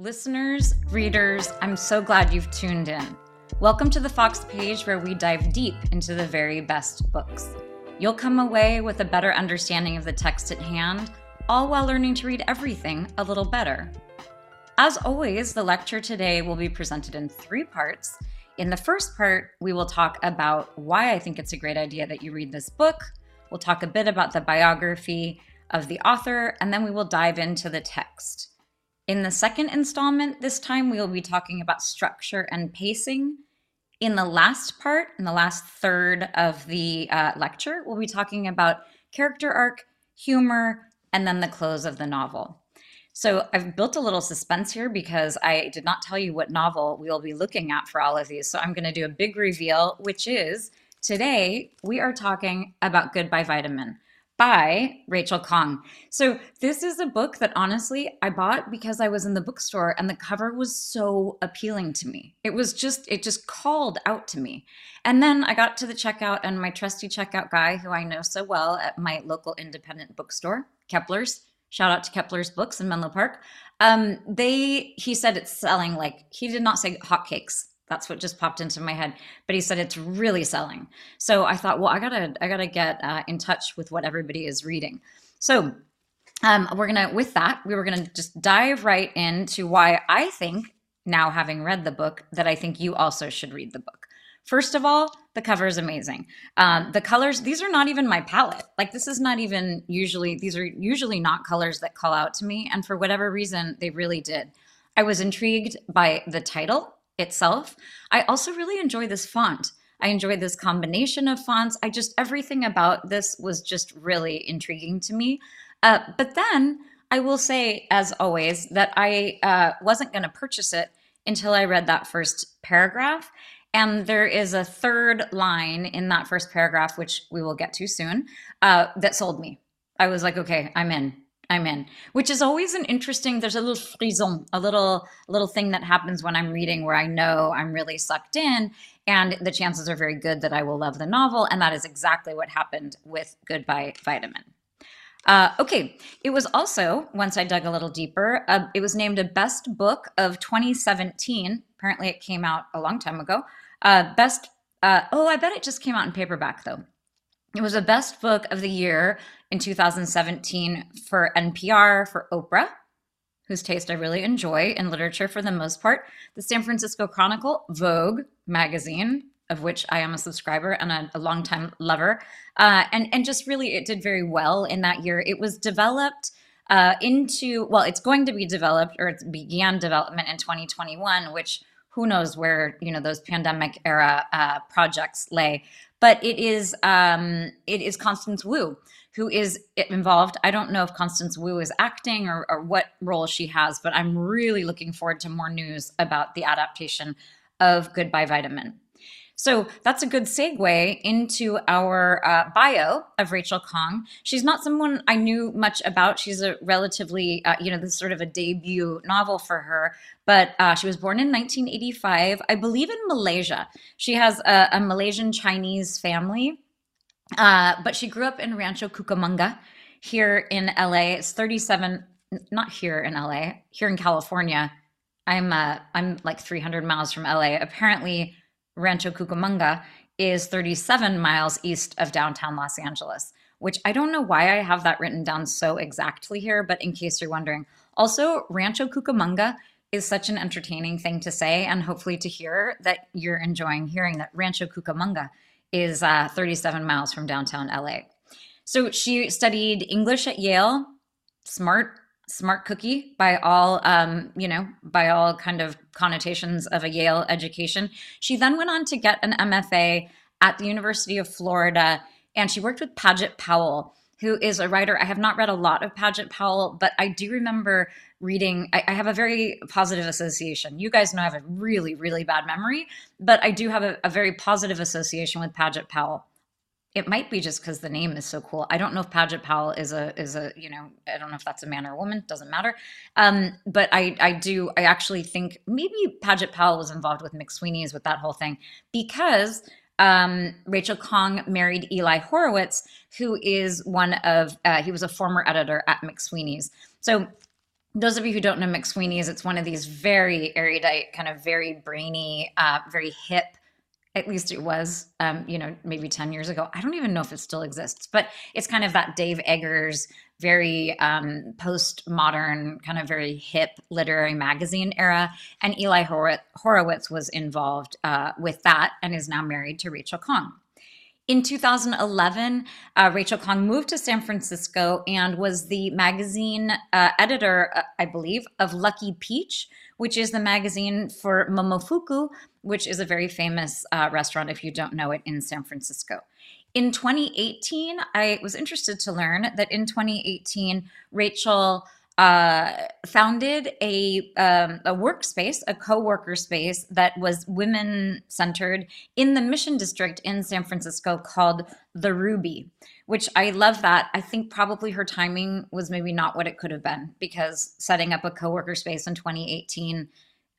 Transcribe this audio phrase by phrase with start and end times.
[0.00, 3.06] Listeners, readers, I'm so glad you've tuned in.
[3.60, 7.50] Welcome to the Fox page where we dive deep into the very best books.
[7.98, 11.10] You'll come away with a better understanding of the text at hand,
[11.50, 13.92] all while learning to read everything a little better.
[14.78, 18.16] As always, the lecture today will be presented in three parts.
[18.56, 22.06] In the first part, we will talk about why I think it's a great idea
[22.06, 23.02] that you read this book.
[23.50, 27.38] We'll talk a bit about the biography of the author, and then we will dive
[27.38, 28.46] into the text.
[29.10, 33.38] In the second installment, this time we will be talking about structure and pacing.
[33.98, 38.46] In the last part, in the last third of the uh, lecture, we'll be talking
[38.46, 42.62] about character arc, humor, and then the close of the novel.
[43.12, 46.96] So I've built a little suspense here because I did not tell you what novel
[46.96, 48.48] we'll be looking at for all of these.
[48.48, 50.70] So I'm going to do a big reveal, which is
[51.02, 53.98] today we are talking about Goodbye Vitamin
[54.40, 55.80] by Rachel Khong.
[56.08, 59.94] So, this is a book that honestly I bought because I was in the bookstore
[59.98, 62.36] and the cover was so appealing to me.
[62.42, 64.64] It was just, it just called out to me.
[65.04, 68.22] And then I got to the checkout, and my trusty checkout guy, who I know
[68.22, 73.10] so well at my local independent bookstore, Kepler's, shout out to Kepler's Books in Menlo
[73.10, 73.42] Park.
[73.78, 78.38] Um, they, he said it's selling like, he did not say hotcakes that's what just
[78.38, 79.12] popped into my head.
[79.46, 80.86] But he said it's really selling.
[81.18, 84.46] So i thought well i gotta i gotta get uh, in touch with what everybody
[84.46, 85.00] is reading.
[85.38, 85.74] So
[86.42, 90.74] um, we're gonna with that we were gonna just dive right into why i think
[91.04, 94.06] now having read the book that i think you also should read the book.
[94.44, 96.26] First of all the cover is amazing.
[96.56, 98.64] Um, the colors these are not even my palette.
[98.78, 102.44] Like this is not even usually these are usually not colors that call out to
[102.44, 102.70] me.
[102.72, 104.50] And for whatever reason they really did.
[104.96, 107.76] I was intrigued by the title itself.
[108.10, 109.72] I also really enjoy this font.
[110.00, 111.76] I enjoy this combination of fonts.
[111.82, 115.40] I just, everything about this was just really intriguing to me.
[115.82, 116.78] Uh, but then
[117.10, 120.90] I will say, as always, that I uh, wasn't going to purchase it
[121.26, 123.30] until I read that first paragraph.
[123.74, 127.86] And there is a third line in that first paragraph, which we will get to
[127.86, 128.26] soon,
[128.62, 129.60] uh, that sold me.
[129.98, 131.14] I was like, okay, I'm in.
[131.50, 133.40] I'm in, which is always an interesting.
[133.40, 137.08] There's a little frisson, a little little thing that happens when I'm reading where I
[137.08, 138.70] know I'm really sucked in,
[139.06, 141.84] and the chances are very good that I will love the novel, and that is
[141.84, 144.44] exactly what happened with Goodbye Vitamin.
[145.26, 149.18] Uh, okay, it was also once I dug a little deeper, uh, it was named
[149.18, 151.62] a best book of 2017.
[151.76, 153.42] Apparently, it came out a long time ago.
[153.82, 154.48] Uh, best.
[154.82, 156.84] Uh, oh, I bet it just came out in paperback though.
[157.56, 159.18] It was the best book of the year
[159.50, 162.68] in 2017 for NPR, for Oprah,
[163.48, 166.04] whose taste I really enjoy in literature for the most part,
[166.36, 171.18] the San Francisco Chronicle, Vogue magazine, of which I am a subscriber and a, a
[171.18, 172.22] longtime lover,
[172.56, 175.20] uh, and and just really it did very well in that year.
[175.20, 176.30] It was developed.
[176.68, 181.62] Uh, into well, it's going to be developed, or it began development in 2021, which
[181.88, 185.64] who knows where you know those pandemic era uh, projects lay
[186.00, 188.76] but it is um, it is Constance Wu
[189.16, 190.36] who is involved.
[190.44, 193.94] I don't know if Constance Wu is acting or, or what role she has, but
[193.94, 197.16] I'm really looking forward to more news about the adaptation
[197.58, 198.78] of Goodbye Vitamin.
[199.40, 204.02] So that's a good segue into our uh, bio of Rachel Khong.
[204.22, 206.18] She's not someone I knew much about.
[206.18, 209.94] She's a relatively, uh, you know, this sort of a debut novel for her,
[210.26, 213.66] but uh, she was born in 1985, I believe in Malaysia.
[213.96, 216.58] She has a, a Malaysian Chinese family,
[217.38, 219.58] uh, but she grew up in Rancho Cucamonga
[220.02, 221.16] here in LA.
[221.16, 222.04] It's 37,
[222.50, 224.70] not here in LA, here in California.
[225.26, 227.56] I'm uh, I'm like 300 miles from LA.
[227.56, 228.34] Apparently,
[228.76, 229.82] Rancho Cucamonga
[230.18, 234.84] is 37 miles east of downtown Los Angeles, which I don't know why I have
[234.84, 237.66] that written down so exactly here, but in case you're wondering.
[237.96, 239.56] Also, Rancho Cucamonga
[239.92, 244.18] is such an entertaining thing to say and hopefully to hear that you're enjoying hearing
[244.18, 245.30] that Rancho Cucamonga
[245.72, 248.00] is uh, 37 miles from downtown LA.
[248.64, 250.86] So she studied English at Yale,
[251.44, 251.99] smart
[252.30, 257.24] smart cookie by all um, you know by all kind of connotations of a yale
[257.28, 257.90] education.
[258.20, 260.08] She then went on to get an mfa
[260.40, 262.02] at the university of florida
[262.34, 265.00] and she worked with padgett powell who is a writer.
[265.00, 267.90] I have not read a lot of padgett powell but i do remember
[268.20, 270.78] reading I, I have a very positive association.
[270.78, 272.86] You guys know i have a really really bad memory
[273.18, 276.26] but i do have a, a very positive association with padgett powell
[276.94, 278.66] it might be just because the name is so cool.
[278.68, 281.36] I don't know if Padgett Powell is a is a you know I don't know
[281.36, 282.24] if that's a man or a woman.
[282.26, 282.74] Doesn't matter.
[283.16, 287.94] Um, but I I do I actually think maybe Padgett Powell was involved with McSweeney's
[287.94, 288.58] with that whole thing
[288.92, 289.62] because
[290.00, 292.82] um, Rachel Khong married Eli Horowitz,
[293.18, 296.72] who is one of uh, he was a former editor at McSweeney's.
[297.00, 297.28] So
[297.94, 301.44] those of you who don't know McSweeney's, it's one of these very erudite, kind of
[301.44, 303.44] very brainy, uh, very hip.
[304.14, 306.68] At least it was, um, you know, maybe 10 years ago.
[306.74, 310.08] I don't even know if it still exists, but it's kind of that Dave Eggers,
[310.40, 315.30] very um, postmodern, kind of very hip literary magazine era.
[315.60, 320.52] And Eli Horowitz was involved uh, with that and is now married to Rachel Khong.
[321.30, 322.64] In 2011,
[322.96, 328.06] uh, Rachel Khong moved to San Francisco and was the magazine uh, editor, uh, I
[328.06, 332.30] believe, of Lucky Peach, which is the magazine for Momofuku,
[332.62, 336.18] which is a very famous uh, restaurant, if you don't know it, in San Francisco.
[336.74, 341.86] In 2018, I was interested to learn that in 2018, Rachel
[342.20, 348.86] uh, founded a um, a workspace, a co-worker space that was women centered
[349.16, 351.62] in the Mission District in San Francisco called
[351.94, 352.68] the Ruby,
[353.06, 353.80] which I love.
[353.80, 357.74] That I think probably her timing was maybe not what it could have been because
[357.78, 360.06] setting up a co-worker space in 2018.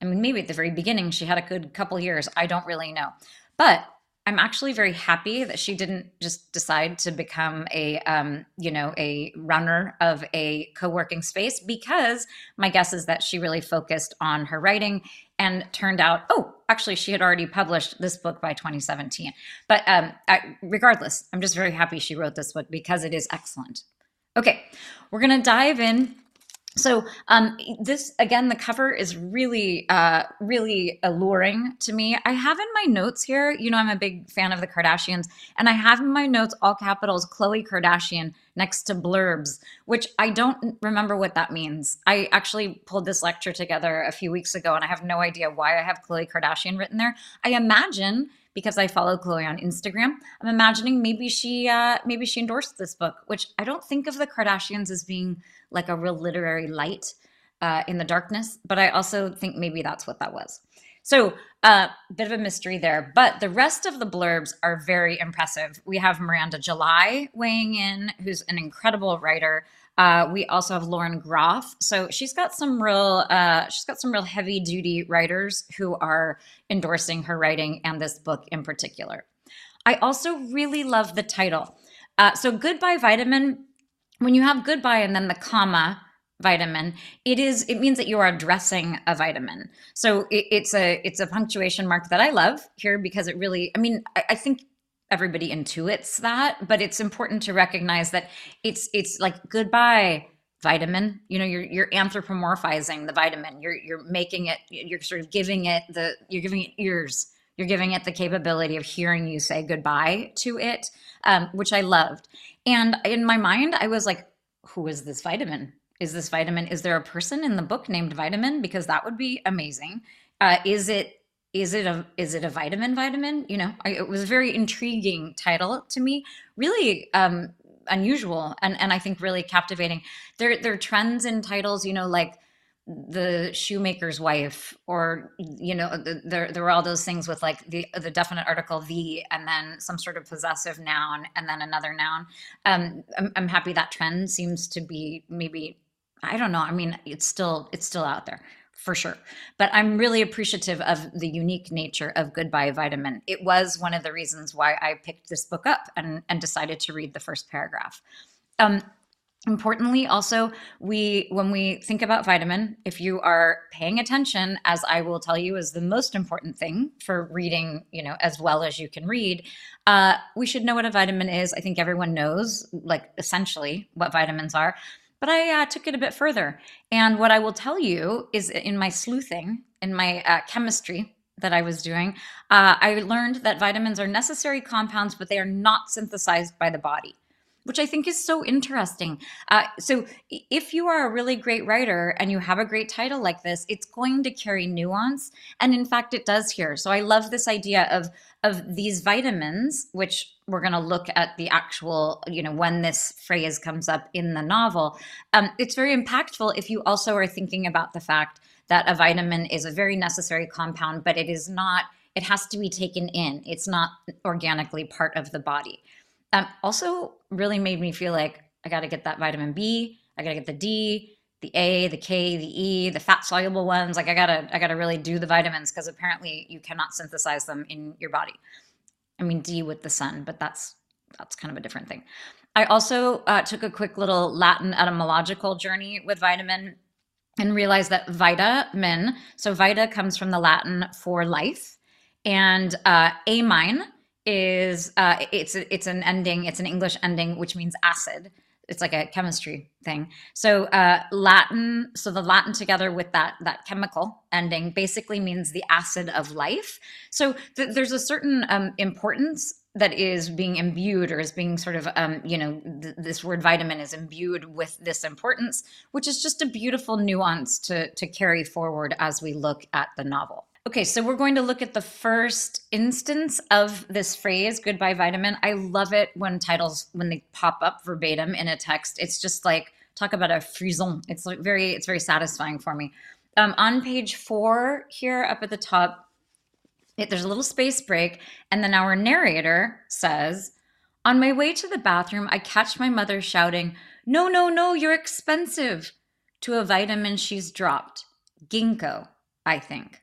[0.02, 2.28] I mean, maybe at the very beginning she had a good couple years.
[2.36, 3.10] I don't really know,
[3.56, 3.86] but
[4.28, 8.94] I'm actually very happy that she didn't just decide to become a, um, you know,
[8.96, 14.46] a runner of a co-working space because my guess is that she really focused on
[14.46, 15.02] her writing
[15.40, 19.34] and turned out, oh, actually, she had already published this book by 2017.
[19.68, 23.28] But um, I, regardless, I'm just very happy she wrote this book because it is
[23.32, 23.82] excellent.
[24.38, 24.62] Okay,
[25.10, 26.16] we're to dive in
[26.78, 32.18] so um, this again, the cover is really, uh, really alluring to me.
[32.24, 35.28] I have in my notes here, you know, I'm a big fan of the Kardashians,
[35.58, 40.30] and I have in my notes all capitals Khloe Kardashian next to blurbs, which I
[40.30, 41.98] don't remember what that means.
[42.08, 45.50] I actually pulled this lecture together a few weeks ago, and I have no idea
[45.50, 47.18] why I have Khloe Kardashian written there.
[47.44, 50.16] I imagine because I follow Khloe on Instagram.
[50.42, 54.18] I'm imagining maybe she uh, maybe she endorsed this book, which I don't think of
[54.18, 57.14] the Kardashians as being like a real literary light
[57.62, 60.62] uh, in the darkness, but I also think maybe that's what that was.
[61.04, 61.34] So,
[61.64, 65.20] a uh, bit of a mystery there, but the rest of the blurbs are very
[65.20, 65.80] impressive.
[65.86, 69.66] We have Miranda July weighing in, who's an incredible writer.
[69.96, 71.76] Uh, we also have Lauren Groff.
[71.80, 76.40] So she's got some real, uh, she's got some real heavy duty writers who are
[76.72, 79.26] endorsing her writing and this book in particular.
[79.86, 81.76] I also really love the title.
[82.18, 83.66] Uh, so Goodbye Vitamin,
[84.18, 86.02] when you have goodbye and then the comma,
[86.42, 86.94] vitamin
[87.26, 91.20] it is it means that you are addressing a vitamin so it, it's a it's
[91.20, 94.64] a punctuation mark that i love here because it really i mean I, I, think
[95.12, 98.30] everybody intuits that, but it's important to recognize that
[98.64, 100.28] it's it's like goodbye
[100.64, 101.20] vitamin.
[101.28, 103.62] You know, you're you're anthropomorphizing the vitamin.
[103.62, 104.58] You're you're making it.
[104.70, 106.16] You're sort of giving it the.
[106.30, 107.28] You're giving it ears.
[107.58, 110.90] You're giving it the capability of hearing you say goodbye to it,
[111.26, 112.28] um, which I loved.
[112.66, 114.28] And in my mind, I was like,
[114.70, 115.74] "Who is this vitamin?
[116.02, 116.68] Is this vitamin?
[116.68, 118.60] Is there a person in the book named Vitamin?
[118.60, 120.02] Because that would be amazing.
[120.42, 121.22] Uh, is it
[121.54, 125.34] is it a is it a vitamin vitamin you know it was a very intriguing
[125.36, 126.24] title to me
[126.56, 127.50] really um
[127.88, 130.02] unusual and and i think really captivating
[130.38, 132.36] there there are trends in titles you know like
[132.88, 137.70] the shoemaker's wife or you know the, there there were all those things with like
[137.70, 141.94] the the definite article the and then some sort of possessive noun and then another
[141.94, 142.26] noun
[142.66, 145.78] um i'm, I'm happy that trend seems to be maybe
[146.24, 148.42] i don't know i mean it's still it's still out there
[148.82, 149.16] for sure.
[149.60, 153.22] But I'm really appreciative of the unique nature of Goodbye Vitamin.
[153.28, 156.80] It was one of the reasons why I picked this book up and, and decided
[156.82, 158.02] to read the first paragraph.
[158.58, 158.82] Um,
[159.48, 165.02] importantly also we when we think about vitamin if you are paying attention as i
[165.02, 168.78] will tell you is the most important thing for reading you know as well as
[168.78, 169.44] you can read
[169.88, 174.12] uh, we should know what a vitamin is i think everyone knows like essentially what
[174.12, 174.76] vitamins are
[175.22, 176.60] but I uh, took it a bit further.
[176.92, 181.54] And what I will tell you is in my sleuthing, in my uh, chemistry that
[181.54, 182.16] I was doing,
[182.50, 186.80] uh, I learned that vitamins are necessary compounds, but they are not synthesized by the
[186.80, 187.16] body
[187.64, 189.22] which I think is so interesting.
[189.50, 193.22] Uh, so, if you are a really great writer and you have a great title
[193.22, 196.76] like this, it's going to carry nuance, and in fact, it does here.
[196.76, 198.08] So, I love this idea of
[198.44, 203.14] of these vitamins, which we're going to look at the actual, you know, when this
[203.26, 204.98] phrase comes up in the novel.
[205.34, 209.46] Um, it's very impactful if you also are thinking about the fact that a vitamin
[209.48, 211.86] is a very necessary compound, but it is not.
[212.16, 213.42] It has to be taken in.
[213.46, 213.92] It's not
[214.26, 215.82] organically part of the body
[216.34, 220.24] um, also really made me feel like I got to get that vitamin B, I
[220.24, 223.98] got to get the D, the A, the K, the E, the fat soluble ones.
[223.98, 227.66] Like I gotta, I gotta really do the vitamins because apparently you cannot synthesize them
[227.68, 228.34] in your body.
[229.22, 230.76] I mean D with the sun, but that's
[231.18, 232.04] that's kind of a different thing.
[232.56, 236.76] I also uh, took a quick little Latin etymological journey with vitamin
[237.40, 241.78] and realized that vitamin, so vita comes from the Latin for life,
[242.26, 243.84] and uh, amine
[244.26, 248.32] is uh, it's it's an ending, it's an English ending which means acid.
[248.72, 250.10] It's like a chemistry thing.
[250.34, 255.64] So uh, Latin, so the Latin together with that that chemical ending basically means the
[255.70, 256.80] acid of life.
[257.10, 261.76] So th- there's a certain um, importance that is being imbued or is being sort
[261.76, 266.22] of um, you know th- this word vitamin is imbued with this importance which is
[266.22, 270.84] just a beautiful nuance to to carry forward as we look at the novel okay
[270.84, 275.38] so we're going to look at the first instance of this phrase goodbye vitamin.
[275.44, 279.00] I love it when titles when they pop up verbatim in a text.
[279.00, 281.02] It's just like talk about a frisson.
[281.08, 282.92] It's like very it's very satisfying for me.
[283.38, 286.12] Um, on page four here up at the top
[286.98, 288.20] it, there's a little space break,
[288.52, 290.52] and then our narrator says,
[291.06, 293.76] On my way to the bathroom, I catch my mother shouting,
[294.06, 295.94] No, no, no, you're expensive,
[296.42, 298.06] to a vitamin she's dropped.
[298.48, 299.08] Ginkgo,
[299.46, 300.01] I think.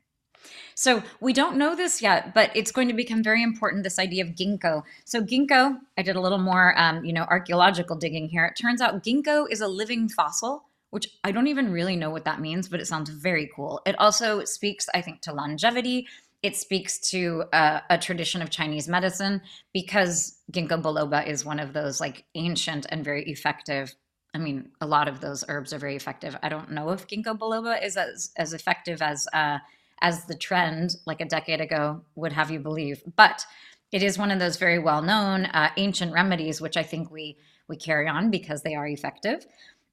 [0.78, 3.82] So we don't know this yet, but it's going to become very important.
[3.82, 4.85] This idea of ginkgo.
[5.04, 8.44] So ginkgo, I did a little more, um, you know, archaeological digging here.
[8.44, 12.26] It turns out ginkgo is a living fossil, which I don't even really know what
[12.26, 13.80] that means, but it sounds very cool.
[13.87, 16.06] It also speaks, I think, to longevity
[16.44, 19.42] it speaks to uh, a tradition of Chinese medicine
[19.75, 23.92] because ginkgo biloba is one of those like ancient and very effective.
[24.32, 26.37] I mean, a lot of those herbs are very effective.
[26.40, 29.58] I don't know if ginkgo biloba is as as effective as uh,
[30.00, 33.44] as the trend like a decade ago would have you believe, but
[33.92, 37.36] it is one of those very well known uh, ancient remedies, which I think we
[37.68, 39.46] we carry on because they are effective.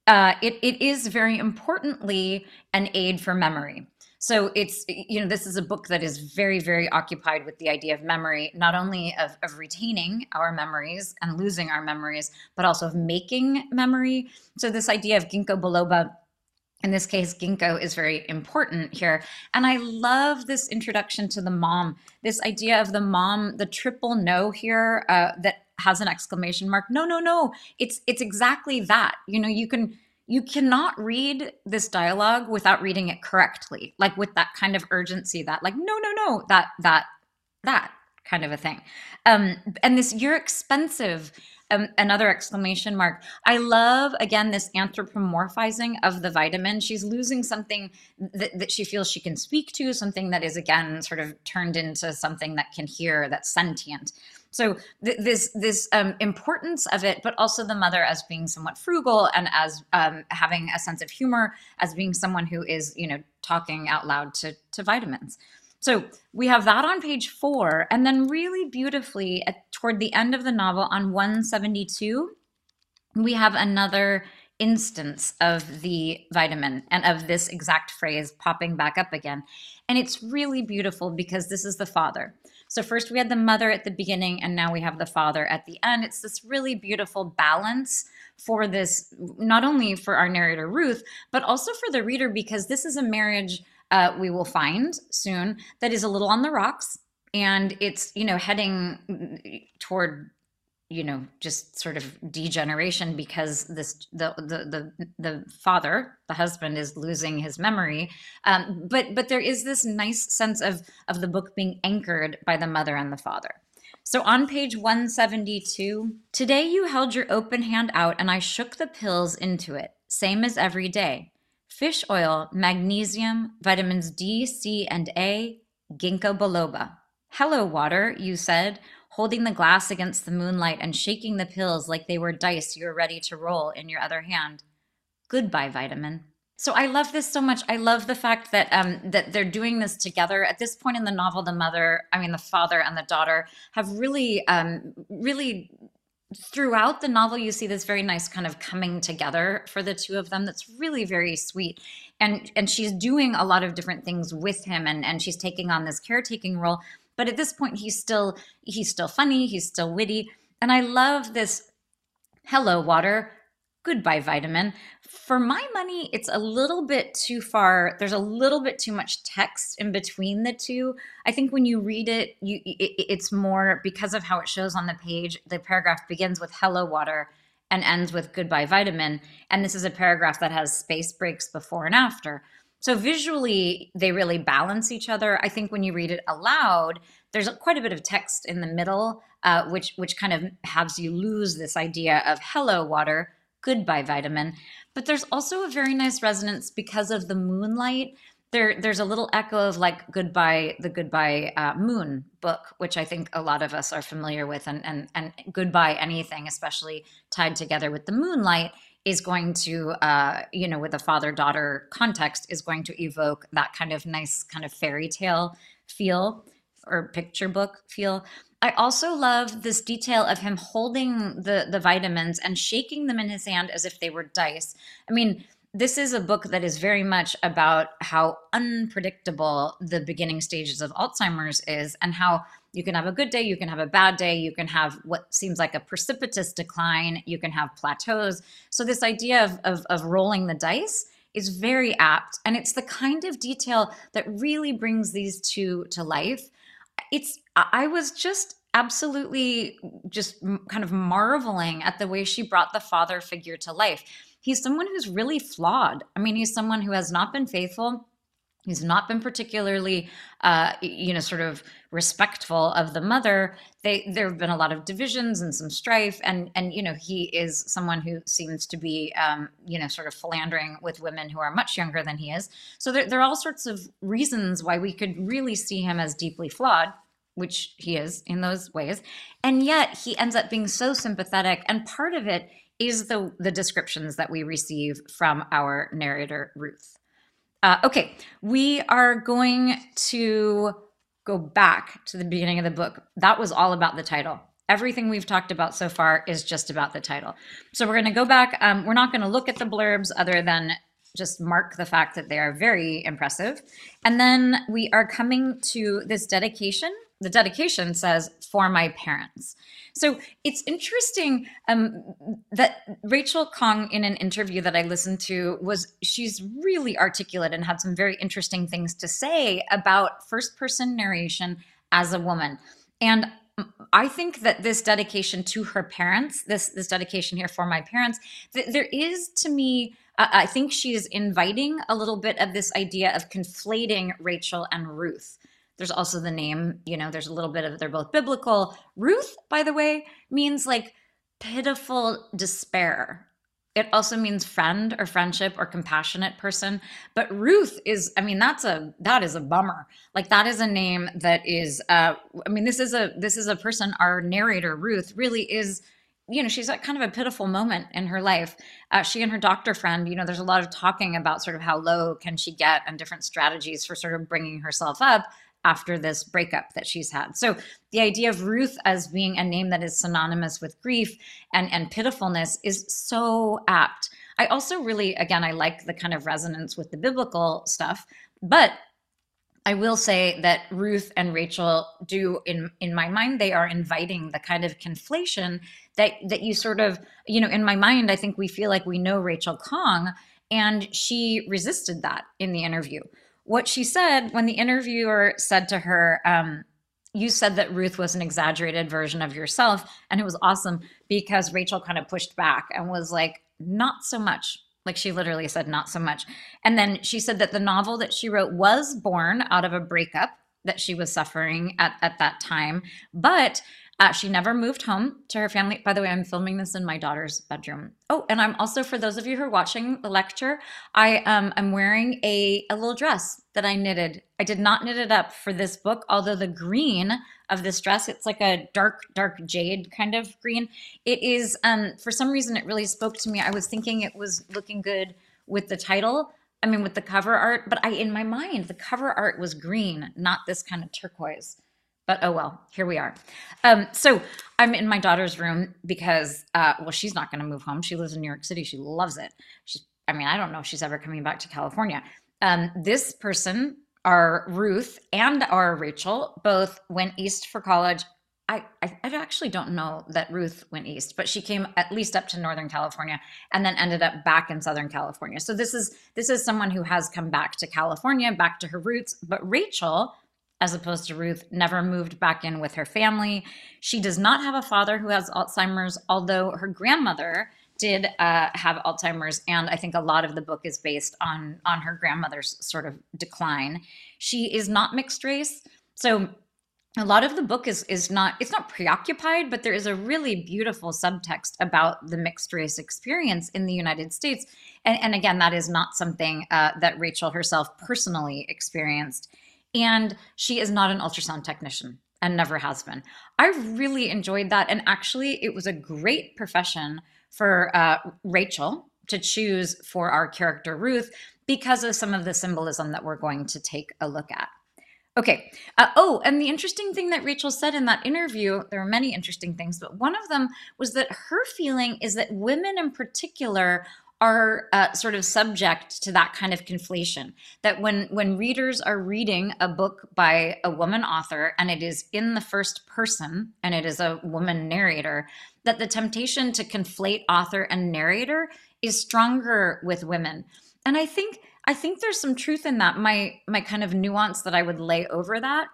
[0.07, 3.88] Uh, it, it is very importantly an aid for memory.
[4.19, 7.69] So it's, you know, this is a book that is very, very occupied with the
[7.69, 12.65] idea of memory, not only of, of retaining our memories and losing our memories, but
[12.65, 14.29] also of making memory.
[14.57, 16.12] So this idea of ginkgo biloba
[16.86, 19.24] in this case, ginkgo is very important here.
[19.56, 24.13] And I love this introduction to the mom, this idea of the mom, the triple
[24.13, 26.86] no here uh, that has an exclamation mark.
[26.92, 27.54] No, no, no.
[27.80, 29.15] It's it's exactly that.
[29.27, 34.34] You know, you can you cannot read this dialogue without reading it correctly like with
[34.36, 37.06] that kind of urgency that like no no no that that
[37.63, 37.92] that
[38.27, 38.82] kind of a thing
[39.27, 41.32] um and this you're expensive
[41.75, 43.22] um, another exclamation mark.
[43.46, 46.79] I love again this anthropomorphizing of the vitamin.
[46.79, 47.91] She's losing something
[48.34, 52.13] that, she feels she can speak to something that is again sort of turned into
[52.13, 54.12] something that can hear that's sentient.
[54.51, 58.77] So th- this this um, importance of it, but also the mother as being somewhat
[58.77, 63.08] frugal and as um, having a sense of humor, as being someone who is you
[63.08, 65.38] know talking out loud to to vitamins.
[65.79, 70.34] So we have that on page four, and then really beautifully at, toward the end
[70.34, 72.32] of the novel on 172,
[73.15, 74.25] we have another
[74.58, 79.44] instance of the vitamin and of this exact phrase popping back up again.
[79.89, 82.34] And it's really beautiful because this is the father.
[82.67, 85.46] So first we had the mother at the beginning and now we have the father
[85.48, 86.03] at the end.
[86.03, 88.05] It's this really beautiful balance
[88.38, 92.86] for this, not only for our narrator Ruth, but also for the reader because this
[92.86, 93.62] is a marriage
[93.92, 96.98] uh, we will find soon that is a little on the rocks.
[97.34, 100.32] And it's you know heading toward
[100.89, 106.77] you know just sort of degeneration because this the the the, the father the husband
[106.77, 108.10] is losing his memory.
[108.46, 112.58] Um, but but there is this nice sense of of the book being anchored by
[112.58, 113.50] the mother and the father.
[114.08, 118.86] So on page 172 today you held your open hand out and i shook the
[118.86, 121.32] pills into it same as every day
[121.79, 125.60] fish oil magnesium vitamins d c and a
[125.94, 126.98] ginkgo biloba
[127.29, 128.79] hello water you said
[129.15, 132.86] holding the glass against the moonlight and shaking the pills like they were dice you
[132.86, 134.62] were ready to roll in your other hand.
[135.29, 136.25] Goodbye, vitamin.
[136.58, 137.62] So I love this so much.
[137.70, 140.44] I love the fact that um, that they're doing this together.
[140.44, 143.48] At this point in the novel, the mother, I mean, the father and the daughter
[143.72, 145.72] have really, um, really
[146.36, 150.18] throughout the novel you see this very nice kind of coming together for the two
[150.18, 151.80] of them that's really very sweet
[152.20, 155.72] and and she's doing a lot of different things with him and and she's taking
[155.72, 156.80] on this caretaking role
[157.15, 161.34] but at this point, he's still he's still funny, he's still witty, and I love
[161.34, 161.72] this.
[162.46, 163.32] Hello, water.
[163.84, 164.74] Goodbye, vitamin.
[165.07, 167.95] For my money, it's a little bit too far.
[168.00, 170.95] There's a little bit too much text in between the two.
[171.25, 174.75] I think when you read it, you it, it's more because of how it shows
[174.75, 175.39] on the page.
[175.47, 177.29] The paragraph begins with "Hello, water."
[177.71, 179.19] and ends with goodbye vitamin
[179.50, 182.43] and this is a paragraph that has space breaks before and after
[182.85, 185.39] so visually, they really balance each other.
[185.43, 187.00] I think when you read it aloud,
[187.31, 191.00] there's quite a bit of text in the middle, uh, which which kind of has
[191.00, 193.33] you lose this idea of hello water,
[193.65, 194.53] goodbye vitamin.
[194.93, 198.13] But there's also a very nice resonance because of the moonlight.
[198.51, 203.03] There, there's a little echo of like goodbye, the goodbye uh, moon book, which I
[203.03, 207.57] think a lot of us are familiar with, and and and goodbye anything, especially tied
[207.57, 208.72] together with the moonlight,
[209.03, 213.45] is going to, uh, you know, with a father daughter context, is going to evoke
[213.51, 215.57] that kind of nice kind of fairy tale
[215.88, 216.45] feel
[216.88, 218.24] or picture book feel.
[218.62, 223.29] I also love this detail of him holding the the vitamins and shaking them in
[223.29, 224.75] his hand as if they were dice.
[225.09, 225.43] I mean,
[225.74, 230.91] this is a book that is very much about how unpredictable the beginning stages of
[230.93, 234.15] Alzheimer's is and how you can have a good day, you can have a bad
[234.15, 238.41] day, you can have what seems like a precipitous decline, you can have plateaus.
[238.69, 242.39] So this idea of, of, of rolling the dice is very apt.
[242.45, 246.50] And it's the kind of detail that really brings these two to life
[247.12, 252.79] it's I was just absolutely just kind of marveling at the way she brought the
[252.79, 254.03] father figure to life.
[254.41, 256.03] He's someone who's really flawed.
[256.15, 258.07] I mean, he's someone who has not been faithful.
[258.63, 260.09] He's not been particularly,
[260.41, 263.55] uh, you know, sort of respectful of the mother.
[263.83, 266.95] They, there have been a lot of divisions and some strife, and and you know,
[266.95, 271.29] he is someone who seems to be, um, you know, sort of philandering with women
[271.29, 272.50] who are much younger than he is.
[272.79, 276.15] So there, there are all sorts of reasons why we could really see him as
[276.15, 276.91] deeply flawed
[277.36, 279.01] which he is in those ways.
[279.44, 281.63] And yet he ends up being so sympathetic.
[281.68, 282.50] And part of it
[282.80, 286.98] is the, the descriptions that we receive from our narrator, Ruth.
[287.63, 290.72] Uh, okay, we are going to
[291.25, 293.04] go back to the beginning of the book.
[293.18, 294.39] That was all about the title.
[294.68, 297.36] Everything we've talked about so far is just about the title.
[297.74, 298.58] So we're going to go back.
[298.62, 300.72] Um, we're not going to look at the blurbs other than
[301.15, 303.62] just mark the fact that they are very impressive.
[304.04, 306.92] And then we are coming to this dedication
[307.25, 309.55] the dedication says for my parents
[309.94, 312.03] so it's interesting um,
[312.51, 317.66] that rachel Khong, in an interview that i listened to was she's really articulate and
[317.66, 321.57] had some very interesting things to say about first person narration
[321.92, 322.59] as a woman
[323.01, 323.25] and
[323.94, 328.20] I think that this dedication to her parents, this this dedication here for my parents,
[328.53, 332.74] th- there is to me, uh, I think she's inviting a little bit of this
[332.75, 335.38] idea of conflating Rachel and Ruth.
[335.77, 338.77] There's also the name, you know, there's a little bit of, they're both biblical.
[338.96, 340.94] Ruth, by the way, means like
[341.40, 343.27] pitiful despair.
[343.75, 346.79] It also means friend or friendship or compassionate person.
[347.14, 349.85] But Ruth is, I mean, that's a, that is a bummer.
[350.14, 353.48] Like that is a name that is, uh, I mean, this is a, this is
[353.48, 355.81] a person, our narrator, Ruth, really is
[356.27, 358.55] you know she's at kind of a pitiful moment in her life
[358.92, 361.55] uh, she and her doctor friend you know there's a lot of talking about sort
[361.55, 365.25] of how low can she get and different strategies for sort of bringing herself up
[365.66, 367.36] after this breakup that she's had.
[367.36, 367.58] So
[367.92, 371.18] the idea of Ruth as being a name that is synonymous with grief
[371.54, 374.12] and, and pitifulness is so apt.
[374.38, 378.06] I also really, again, I like the kind of resonance with the biblical stuff,
[378.42, 378.74] but
[379.66, 384.30] I will say that Ruth and Rachel do in in my mind they are inviting
[384.30, 385.62] the kind of conflation
[385.98, 388.86] that that you sort of you know in my mind I think we feel like
[388.86, 390.14] we know Rachel Khong
[390.51, 393.01] and she resisted that in the interview
[393.46, 396.66] what she said when the interviewer said to her, um,
[397.14, 399.90] you said that Ruth was an exaggerated version of yourself.
[400.12, 404.20] And it was awesome because Rachel kind of pushed back and was like, not so
[404.20, 404.60] much.
[404.86, 406.25] Like she literally said, not so much.
[406.64, 409.79] And then she said that the novel that she wrote was born out of a
[409.79, 410.31] breakup
[410.66, 412.84] that she was suffering at, at that time.
[413.14, 413.62] But
[413.98, 415.81] uh, she never moved home to her family.
[415.86, 417.92] By the way, I'm filming this in my daughter's bedroom.
[418.10, 420.60] Oh, and I'm also for those of you who are watching the lecture,
[420.94, 424.22] I um I'm wearing a a little dress that I knitted.
[424.38, 427.14] I did not knit it up for this book, although the green
[427.50, 430.68] of this dress, it's like a dark dark jade kind of green.
[431.05, 433.40] It is um for some reason it really spoke to me.
[433.40, 435.16] I was thinking it was looking good
[435.48, 436.34] with the title.
[436.62, 439.53] I mean with the cover art, but I in my mind the cover art was
[439.53, 441.62] green, not this kind of turquoise
[442.07, 443.15] but oh well, here we are.
[443.63, 444.22] Um, so
[444.59, 447.81] I'm in my daughter's room because, uh, well, she's not going to move home.
[447.81, 448.63] She lives in New York City.
[448.63, 449.33] She loves it.
[449.65, 452.03] She's, I mean, I don't know if she's ever coming back to California.
[452.41, 458.03] Um, this person, our Ruth and our Rachel, both went east for college.
[458.48, 462.15] I, I, I actually don't know that Ruth went east, but she came at least
[462.15, 463.20] up to Northern California
[463.51, 465.39] and then ended up back in Southern California.
[465.39, 468.79] So this is this is someone who has come back to California, back to her
[468.79, 469.15] roots.
[469.15, 470.13] But Rachel
[470.61, 473.44] as opposed to Ruth, never moved back in with her family.
[473.81, 478.81] She does not have a father who has Alzheimer's, although her grandmother did uh, have
[478.85, 482.55] Alzheimer's, and I think a lot of the book is based on on her grandmother's
[482.65, 483.81] sort of decline.
[484.18, 485.61] She is not mixed race,
[485.96, 486.29] so
[486.98, 489.96] a lot of the book is is not it's not preoccupied but there is a
[489.96, 494.46] really beautiful subtext about the mixed race experience in the united states
[494.85, 499.33] and, and again that is not something uh, that rachel herself personally experienced
[499.75, 503.03] and she is not an ultrasound technician and never has been
[503.38, 509.20] i really enjoyed that and actually it was a great profession for uh, rachel to
[509.20, 511.11] choose for our character ruth
[511.46, 514.50] because of some of the symbolism that we're going to take a look at
[515.18, 515.50] Okay.
[515.77, 519.14] Uh, oh, and the interesting thing that Rachel said in that interview, there were many
[519.14, 523.85] interesting things, but one of them was that her feeling is that women in particular
[524.22, 529.01] are uh, sort of subject to that kind of conflation that when when readers are
[529.01, 533.75] reading a book by a woman author and it is in the first person and
[533.75, 535.28] it is a woman narrator
[535.66, 538.50] that the temptation to conflate author and narrator
[538.82, 540.46] is stronger with women
[540.86, 542.98] and i think I think there's some truth in that.
[542.98, 545.68] My my kind of nuance that I would lay over that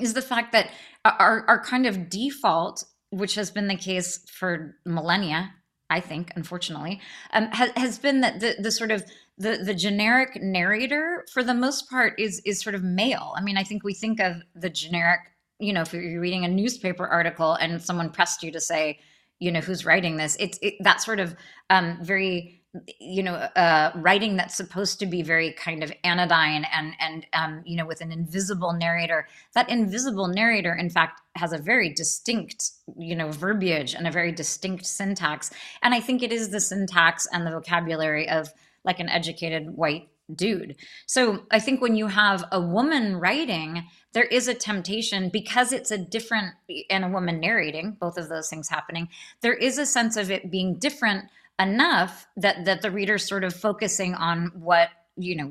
[0.00, 0.70] is the fact that
[1.04, 5.54] our our kind of default, which has been the case for millennia,
[5.90, 7.00] I think, unfortunately,
[7.32, 9.04] um, has, has been that the the sort of
[9.38, 13.32] the the generic narrator, for the most part, is is sort of male.
[13.36, 15.20] I mean, I think we think of the generic,
[15.58, 18.98] you know, if you're reading a newspaper article and someone pressed you to say,
[19.38, 21.34] you know, who's writing this, it's it, that sort of
[21.70, 22.57] um, very
[23.00, 27.62] you know uh, writing that's supposed to be very kind of anodyne and and um,
[27.64, 29.26] you know with an invisible narrator.
[29.54, 34.32] That invisible narrator in fact has a very distinct you know verbiage and a very
[34.32, 35.50] distinct syntax.
[35.82, 38.52] And i think it is the syntax and the vocabulary of
[38.84, 40.76] like an educated white dude.
[41.06, 45.90] So i think when you have a woman writing there is a temptation because it's
[45.90, 46.54] a different
[46.90, 49.08] and a woman narrating both of those things happening
[49.40, 51.24] there is a sense of it being different
[51.58, 55.50] enough that that the reader's sort of focusing on what you know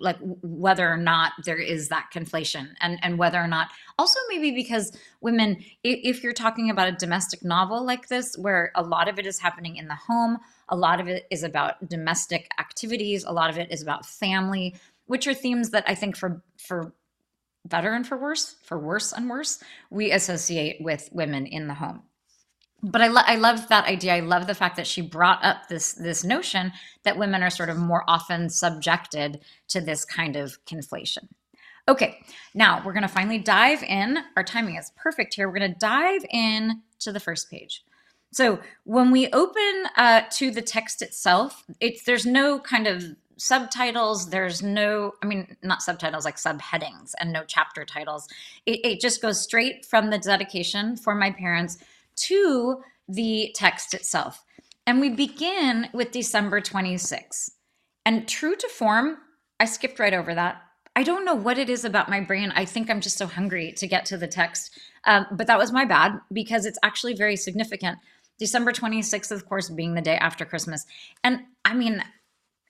[0.00, 4.50] like whether or not there is that conflation and and whether or not also maybe
[4.50, 9.18] because women if you're talking about a domestic novel like this where a lot of
[9.18, 10.38] it is happening in the home
[10.68, 14.74] a lot of it is about domestic activities a lot of it is about family
[15.06, 16.92] which are themes that i think for for
[17.64, 22.02] better and for worse for worse and worse we associate with women in the home
[22.82, 24.14] but I, lo- I love that idea.
[24.14, 26.72] I love the fact that she brought up this this notion
[27.04, 31.28] that women are sort of more often subjected to this kind of conflation.
[31.88, 32.18] Okay,
[32.54, 34.18] now we're going to finally dive in.
[34.36, 35.48] Our timing is perfect here.
[35.48, 37.84] We're going to dive in to the first page.
[38.32, 43.04] So when we open uh, to the text itself, it's there's no kind of
[43.36, 44.30] subtitles.
[44.30, 48.28] There's no, I mean, not subtitles like subheadings and no chapter titles.
[48.66, 51.78] It, it just goes straight from the dedication for my parents
[52.16, 54.42] to the text itself.
[54.86, 57.50] And we begin with December 26.
[58.04, 59.18] And true to form,
[59.58, 60.62] I skipped right over that.
[60.94, 62.52] I don't know what it is about my brain.
[62.54, 64.78] I think I'm just so hungry to get to the text.
[65.04, 67.98] Um, but that was my bad because it's actually very significant.
[68.38, 70.86] December 26th, of course, being the day after Christmas.
[71.24, 72.02] And I mean,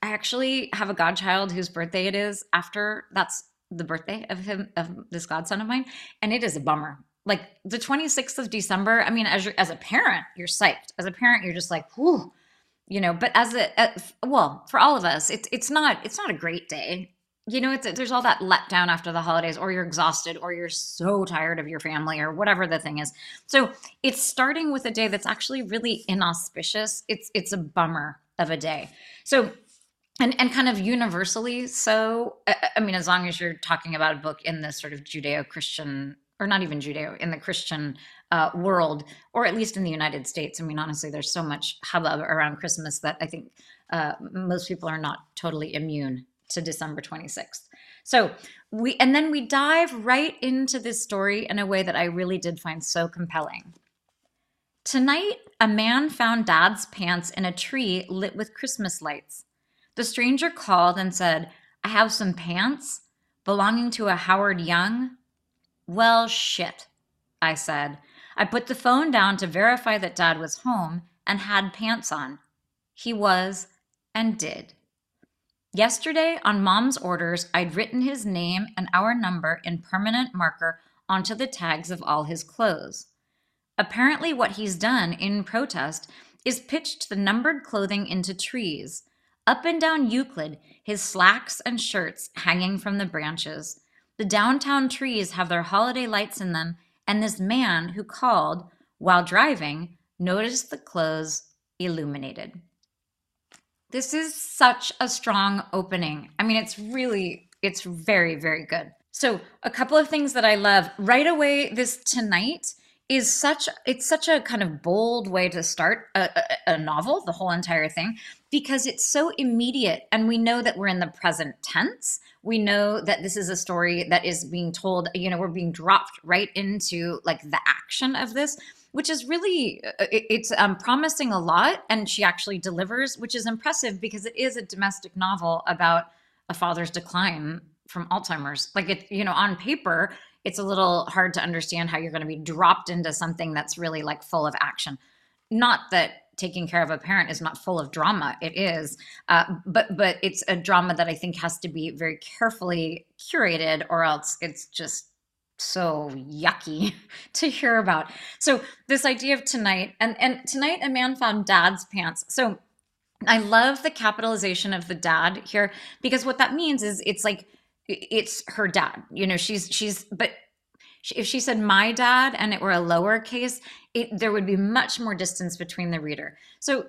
[0.03, 4.71] I actually have a godchild whose birthday it is after that's the birthday of him,
[4.77, 5.85] of this godson of mine.
[6.23, 9.69] And it is a bummer like the 26th of December, I mean, as you as
[9.69, 10.93] a parent, you're psyched.
[10.99, 12.33] As a parent, you're just like, whew,
[12.87, 13.13] you know.
[13.13, 16.35] But as a, a well, for all of us, it's it's not it's not a
[16.35, 17.11] great day.
[17.49, 20.69] You know, it's there's all that letdown after the holidays, or you're exhausted, or you're
[20.69, 23.13] so tired of your family, or whatever the thing is.
[23.47, 23.73] So
[24.05, 27.03] it's starting with a day that's actually really inauspicious.
[27.09, 28.91] It's it's a bummer of a day.
[29.25, 29.51] So
[30.21, 32.37] and and kind of universally so
[32.75, 36.17] i mean as long as you're talking about a book in this sort of judeo-christian
[36.39, 37.97] or not even Judeo, in the Christian
[38.31, 40.61] uh, world, or at least in the United States.
[40.61, 43.51] I mean, honestly, there's so much hubbub around Christmas that I think
[43.91, 47.69] uh, most people are not totally immune to December 26th.
[48.05, 48.31] So
[48.71, 52.39] we, and then we dive right into this story in a way that I really
[52.39, 53.75] did find so compelling.
[54.85, 59.45] Tonight, a man found dad's pants in a tree lit with Christmas lights.
[59.97, 61.51] The stranger called and said,
[61.83, 63.01] I have some pants
[63.45, 65.17] belonging to a Howard Young
[65.87, 66.87] well, shit,
[67.41, 67.99] I said.
[68.37, 72.39] I put the phone down to verify that Dad was home and had pants on.
[72.95, 73.69] He was
[74.15, 74.75] and did.
[75.73, 81.35] Yesterday, on Mom's orders, I'd written his name and our number in permanent marker onto
[81.35, 83.09] the tags of all his clothes.
[83.77, 86.11] Apparently, what he's done in protest
[86.45, 89.03] is pitched the numbered clothing into trees.
[89.47, 93.81] Up and down Euclid, his slacks and shirts hanging from the branches.
[94.19, 96.77] The downtown trees have their holiday lights in them,
[97.07, 98.65] and this man who called
[98.99, 101.43] while driving noticed the clothes
[101.79, 102.61] illuminated.
[103.91, 106.31] This is such a strong opening.
[106.39, 108.93] I mean, it's really, it's very, very good.
[109.13, 112.75] So, a couple of things that I love right away this tonight
[113.09, 117.23] is such it's such a kind of bold way to start a, a, a, novel
[117.25, 118.19] the whole entire thing
[118.57, 123.03] because it's so immediate and we know that we're in the present tense we know
[123.03, 126.49] that this is a story that is being told you know we're being dropped right
[126.55, 128.57] into like the action of this
[128.93, 133.45] which is really uh, it's um, promising a lot and she actually delivers which is
[133.47, 136.05] impressive because it is a domestic novel about
[136.49, 140.15] a father's decline from alzheimer's like it you know on paper
[140.47, 143.77] it's a little hard to understand how you're going to be dropped into something that's
[143.77, 144.97] really like full of action.
[145.51, 148.37] Not that taking care of a parent is not full of drama.
[148.41, 148.97] It is
[149.29, 153.85] uh, but but it's a drama that i think has to be very carefully curated
[153.89, 155.11] or else it's just
[155.59, 156.95] so yucky
[157.35, 158.11] to hear about.
[158.39, 162.25] So this idea of tonight and and tonight a man found dad's pants.
[162.29, 162.59] So
[163.27, 165.73] i love the capitalization of the dad here
[166.03, 167.47] because what that means is it's like
[167.89, 169.03] it's her dad.
[169.11, 170.31] You know she's she's but
[171.15, 173.61] if she said my dad and it were a lowercase
[173.97, 176.37] it, there would be much more distance between the reader.
[176.61, 176.87] So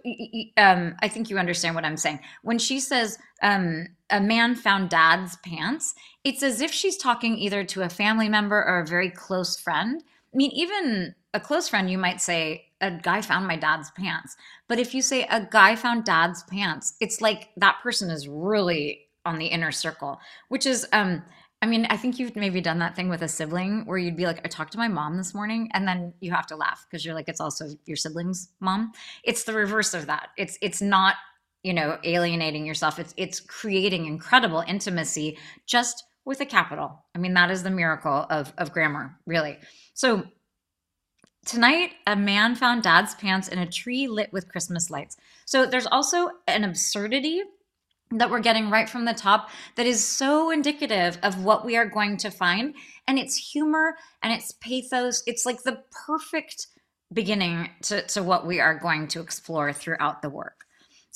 [0.58, 2.20] um, i think you understand what i'm saying.
[2.44, 7.64] When she says um, a man found dad's pants it's as if she's talking either
[7.64, 10.04] to a family member or a very close friend.
[10.34, 14.36] I mean even a close friend you might say a guy found my dad's pants.
[14.68, 19.08] But if you say a guy found dad's pants it's like that person is really
[19.26, 21.22] on the inner circle, which is, um,
[21.62, 24.26] I mean, I think you've maybe done that thing with a sibling where you'd be
[24.26, 27.04] like, I talked to my mom this morning, and then you have to laugh because
[27.04, 28.92] you're like, it's also your sibling's mom.
[29.24, 30.30] It's the reverse of that.
[30.38, 31.16] It's it's not,
[31.64, 33.00] you know, alienating yourself.
[33.00, 37.04] It's it's creating incredible intimacy just with a capital.
[37.16, 39.58] I mean, that is the miracle of of grammar, really.
[39.94, 40.28] So
[41.48, 45.16] Tonight, a man found dad's pants in a tree lit with Christmas lights.
[45.46, 47.42] So there's also an absurdity
[48.12, 51.86] that we're getting right from the top that is so indicative of what we are
[51.86, 52.76] going to find.
[53.08, 55.24] And it's humor and it's pathos.
[55.28, 56.68] It's like the perfect
[57.12, 60.67] beginning to, to what we are going to explore throughout the work.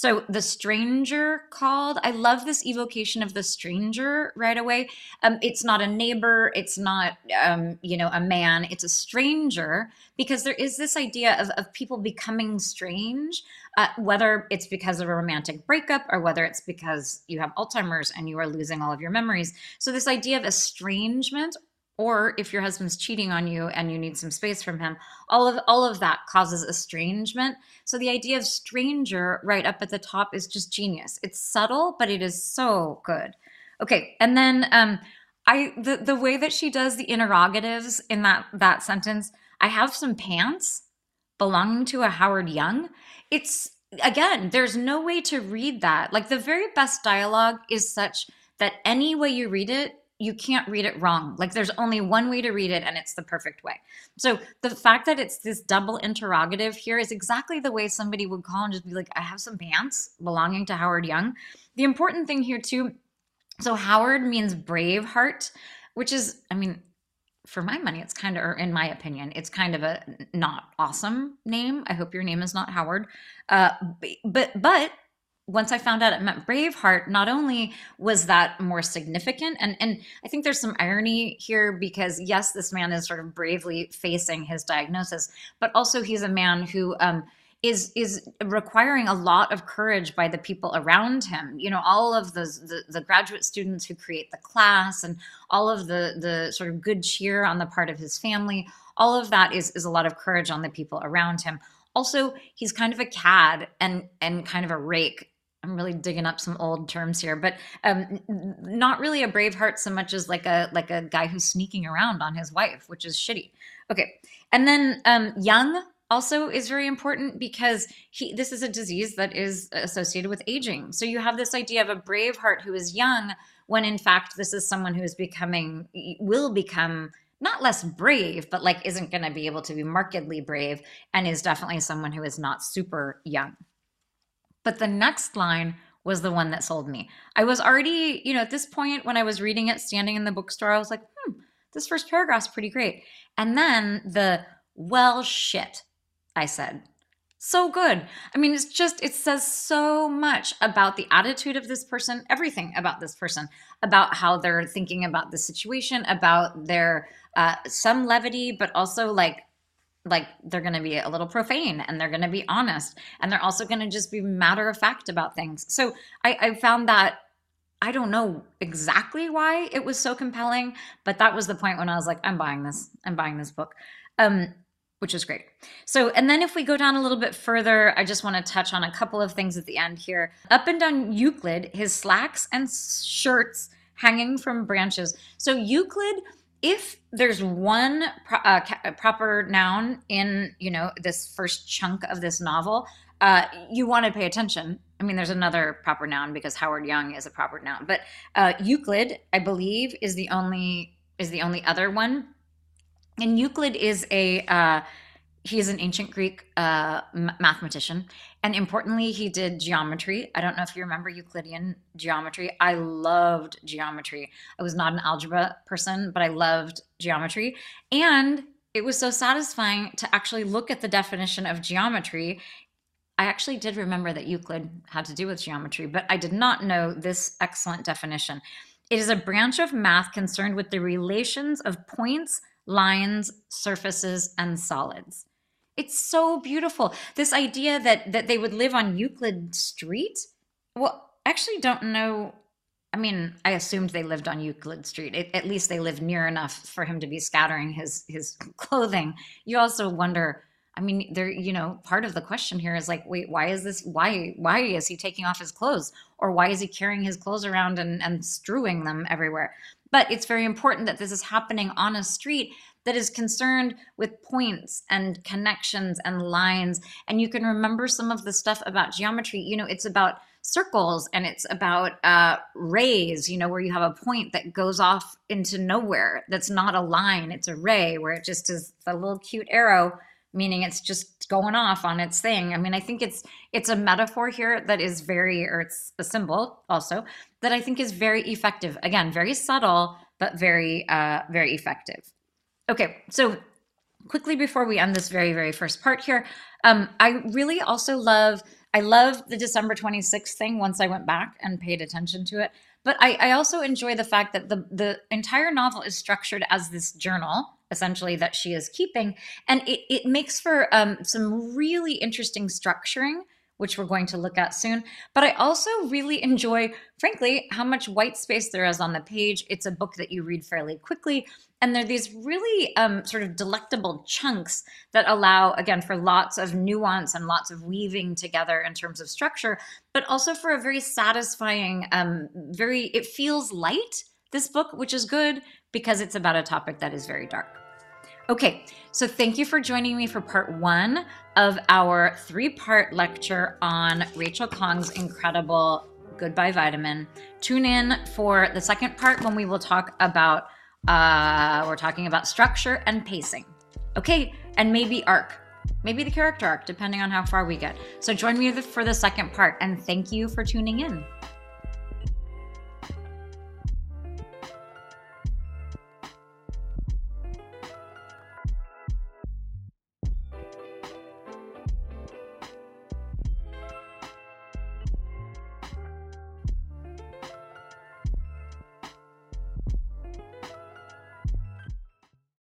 [0.02, 2.00] So the stranger called.
[2.02, 4.90] I love this evocation of the stranger right away.
[5.22, 6.52] Um, it's not a neighbor.
[6.56, 8.66] It's not um, you know a man.
[8.72, 13.44] It's a stranger because there is this idea of of people becoming strange,
[13.78, 18.12] uh, whether it's because of a romantic breakup or whether it's because you have Alzheimer's
[18.18, 19.54] and you are losing all of your memories.
[19.78, 21.58] So this idea of estrangement
[22.02, 24.98] or if your husband's cheating on you and you need some space from him
[25.30, 27.56] all of all of that causes estrangement.
[27.86, 31.20] So the idea of stranger right up at the top is just genius.
[31.24, 33.32] It's subtle but it is so good.
[33.82, 35.00] Okay and then um
[35.48, 39.94] i the, the way that she does the interrogatives in that that sentence i have
[39.94, 40.84] some pants
[41.42, 42.88] belonging to a howard young.
[43.32, 43.72] It's
[44.04, 46.14] again there's no way to read that.
[46.14, 48.28] Like the very best dialogue is such
[48.60, 51.36] that any way you read it you can't read it wrong.
[51.40, 53.74] Like there's only one way to read it and it's the perfect way.
[54.18, 58.44] So the fact that it's this double interrogative here is exactly the way somebody would
[58.44, 61.34] call and just be like, I have some pants belonging to Howard Young.
[61.76, 62.92] The important thing here too,
[63.60, 65.50] so Howard means brave heart,
[65.96, 66.84] which is, I mean,
[67.48, 70.04] for my money, it's kind of, or in my opinion, it's kind of a
[70.36, 71.84] not awesome name.
[71.88, 73.08] I hope your name is not Howard.
[73.50, 73.72] Uh,
[74.24, 74.92] but, but
[75.52, 80.02] once I found out it meant Braveheart, not only was that more significant, and, and
[80.24, 84.44] I think there's some irony here because, yes, this man is sort of bravely facing
[84.44, 87.24] his diagnosis, but also he's a man who um,
[87.64, 91.60] is is requiring a lot of courage by the people around him.
[91.60, 95.18] You know, all of the, the, the graduate students who create the class and
[95.50, 98.68] all of the the sort of good cheer on the part of his family.
[98.98, 101.60] All of that is is a lot of courage on the people around him.
[101.94, 105.31] Also, he's kind of a cad and and kind of a rake
[105.64, 109.78] I'm really digging up some old terms here, but um, not really a brave heart
[109.80, 113.06] so much as like a like a guy who's sneaking around on his wife, which
[113.06, 113.52] is shitty.
[113.92, 114.14] Okay,
[114.52, 119.36] and then um, young also is very important because he this is a disease that
[119.36, 120.92] is associated with aging.
[120.92, 123.34] So you have this idea of a brave heart who is young,
[123.68, 125.88] when in fact this is someone who is becoming
[126.20, 130.42] will become not less brave, but like isn't going to be able to be markedly
[130.42, 130.82] brave,
[131.14, 133.56] and is definitely someone who is not super young.
[134.64, 137.10] But the next line was the one that sold me.
[137.36, 140.26] I was already, you know, at this point when I was reading it standing in
[140.26, 141.34] the bookstore, I was like, hmm,
[141.74, 143.04] this first paragraph's pretty great.
[143.38, 144.42] And then the,
[144.76, 145.84] well, shit,
[146.36, 146.84] I said.
[147.44, 148.06] So good.
[148.36, 152.72] I mean, it's just, it says so much about the attitude of this person, everything
[152.78, 153.48] about this person,
[153.82, 159.42] about how they're thinking about the situation, about their, uh, some levity, but also like
[160.06, 163.32] like they're going to be a little profane and they're going to be honest and
[163.32, 166.90] they're also going to just be matter of fact about things so I, I found
[166.90, 167.20] that
[167.82, 171.90] I don't know exactly why it was so compelling, but that was the point when
[171.90, 172.92] I was like, I'm buying this.
[173.06, 173.74] I'm buying this book.
[174.20, 174.54] Um,
[175.00, 175.46] which is great.
[175.86, 178.54] So, and then if we go down a little bit further, I just want to
[178.54, 180.32] touch on a couple of things at the end here.
[180.52, 185.18] Up and down Euclid, his slacks and shirts hanging from branches.
[185.40, 186.18] So, Euclid,
[186.62, 192.22] if there's one pro- uh, ca- proper noun in you know this first chunk of
[192.22, 192.86] this novel,
[193.20, 194.80] uh, you want to pay attention.
[195.00, 198.02] I mean, there's another proper noun because Howard Young is a proper noun, but
[198.36, 202.28] uh, Euclid, I believe, is the only is the only other one
[203.22, 204.46] and Euclid is a
[205.44, 207.02] he is an ancient Greek uh,
[207.40, 208.06] mathematician,
[208.44, 210.30] and importantly, he did geometry.
[210.36, 212.56] I don't know if you remember Euclidean geometry.
[212.60, 214.32] I loved geometry.
[214.60, 217.56] I was not an algebra person, but I loved geometry,
[217.92, 222.40] and it was so satisfying to actually look at the definition of geometry.
[223.18, 226.64] I actually did remember that Euclid had to do with geometry, but I did not
[226.64, 228.42] know this excellent definition.
[228.90, 234.60] It is a branch of math concerned with the relations of points lines, surfaces, and
[234.60, 235.26] solids.
[235.78, 236.94] It's so beautiful.
[237.16, 240.20] This idea that that they would live on Euclid Street.
[240.76, 242.36] Well, actually don't know.
[242.94, 245.16] I mean, I assumed they lived on Euclid Street.
[245.16, 249.14] It, at least they lived near enough for him to be scattering his his clothing.
[249.46, 250.44] You also wonder.
[250.82, 251.30] I mean, there.
[251.30, 253.84] You know, part of the question here is like, wait, why is this?
[253.84, 257.46] Why why is he taking off his clothes, or why is he carrying his clothes
[257.46, 259.54] around and and strewing them everywhere?
[259.92, 262.54] But it's very important that this is happening on a street
[262.86, 266.82] that is concerned with points and connections and lines.
[267.08, 269.40] And you can remember some of the stuff about geometry.
[269.40, 273.84] You know, it's about circles and it's about uh, rays, you know, where you have
[273.84, 276.24] a point that goes off into nowhere.
[276.30, 280.00] That's not a line, it's a ray where it just is a little cute arrow
[280.34, 282.54] meaning it's just going off on its thing.
[282.54, 286.04] I mean, I think it's it's a metaphor here that is very or it's a
[286.04, 287.06] symbol also
[287.42, 288.78] that I think is very effective.
[288.84, 292.14] Again, very subtle but very uh very effective.
[292.70, 293.38] Okay, so
[294.08, 296.26] quickly before we end this very very first part here,
[296.64, 298.42] um I really also love
[298.74, 302.52] I love the December 26th thing once I went back and paid attention to it.
[302.84, 306.70] But I, I also enjoy the fact that the the entire novel is structured as
[306.70, 309.16] this journal essentially that she is keeping.
[309.48, 313.22] And it, it makes for um, some really interesting structuring,
[313.58, 314.84] which we're going to look at soon.
[315.14, 319.46] But I also really enjoy, frankly, how much white space there is on the page.
[319.50, 321.28] It's a book that you read fairly quickly.
[321.62, 326.40] And there are these really um, sort of delectable chunks that allow, again, for lots
[326.40, 329.60] of nuance and lots of weaving together in terms of structure,
[329.94, 335.06] but also for a very satisfying, um, very, it feels light, this book, which is
[335.06, 337.61] good because it's about a topic that is very dark.
[338.30, 341.06] Okay, so thank you for joining me for part one
[341.36, 347.08] of our three part lecture on Rachel Khong's incredible Goodbye Vitamin.
[347.42, 350.48] Tune in for the second part when we will talk about,
[350.88, 353.46] uh, we're talking about structure and pacing.
[353.98, 355.34] Okay, and maybe arc,
[355.84, 357.76] maybe the character arc, depending on how far we get.
[358.00, 361.04] So join me for the second part, and thank you for tuning in.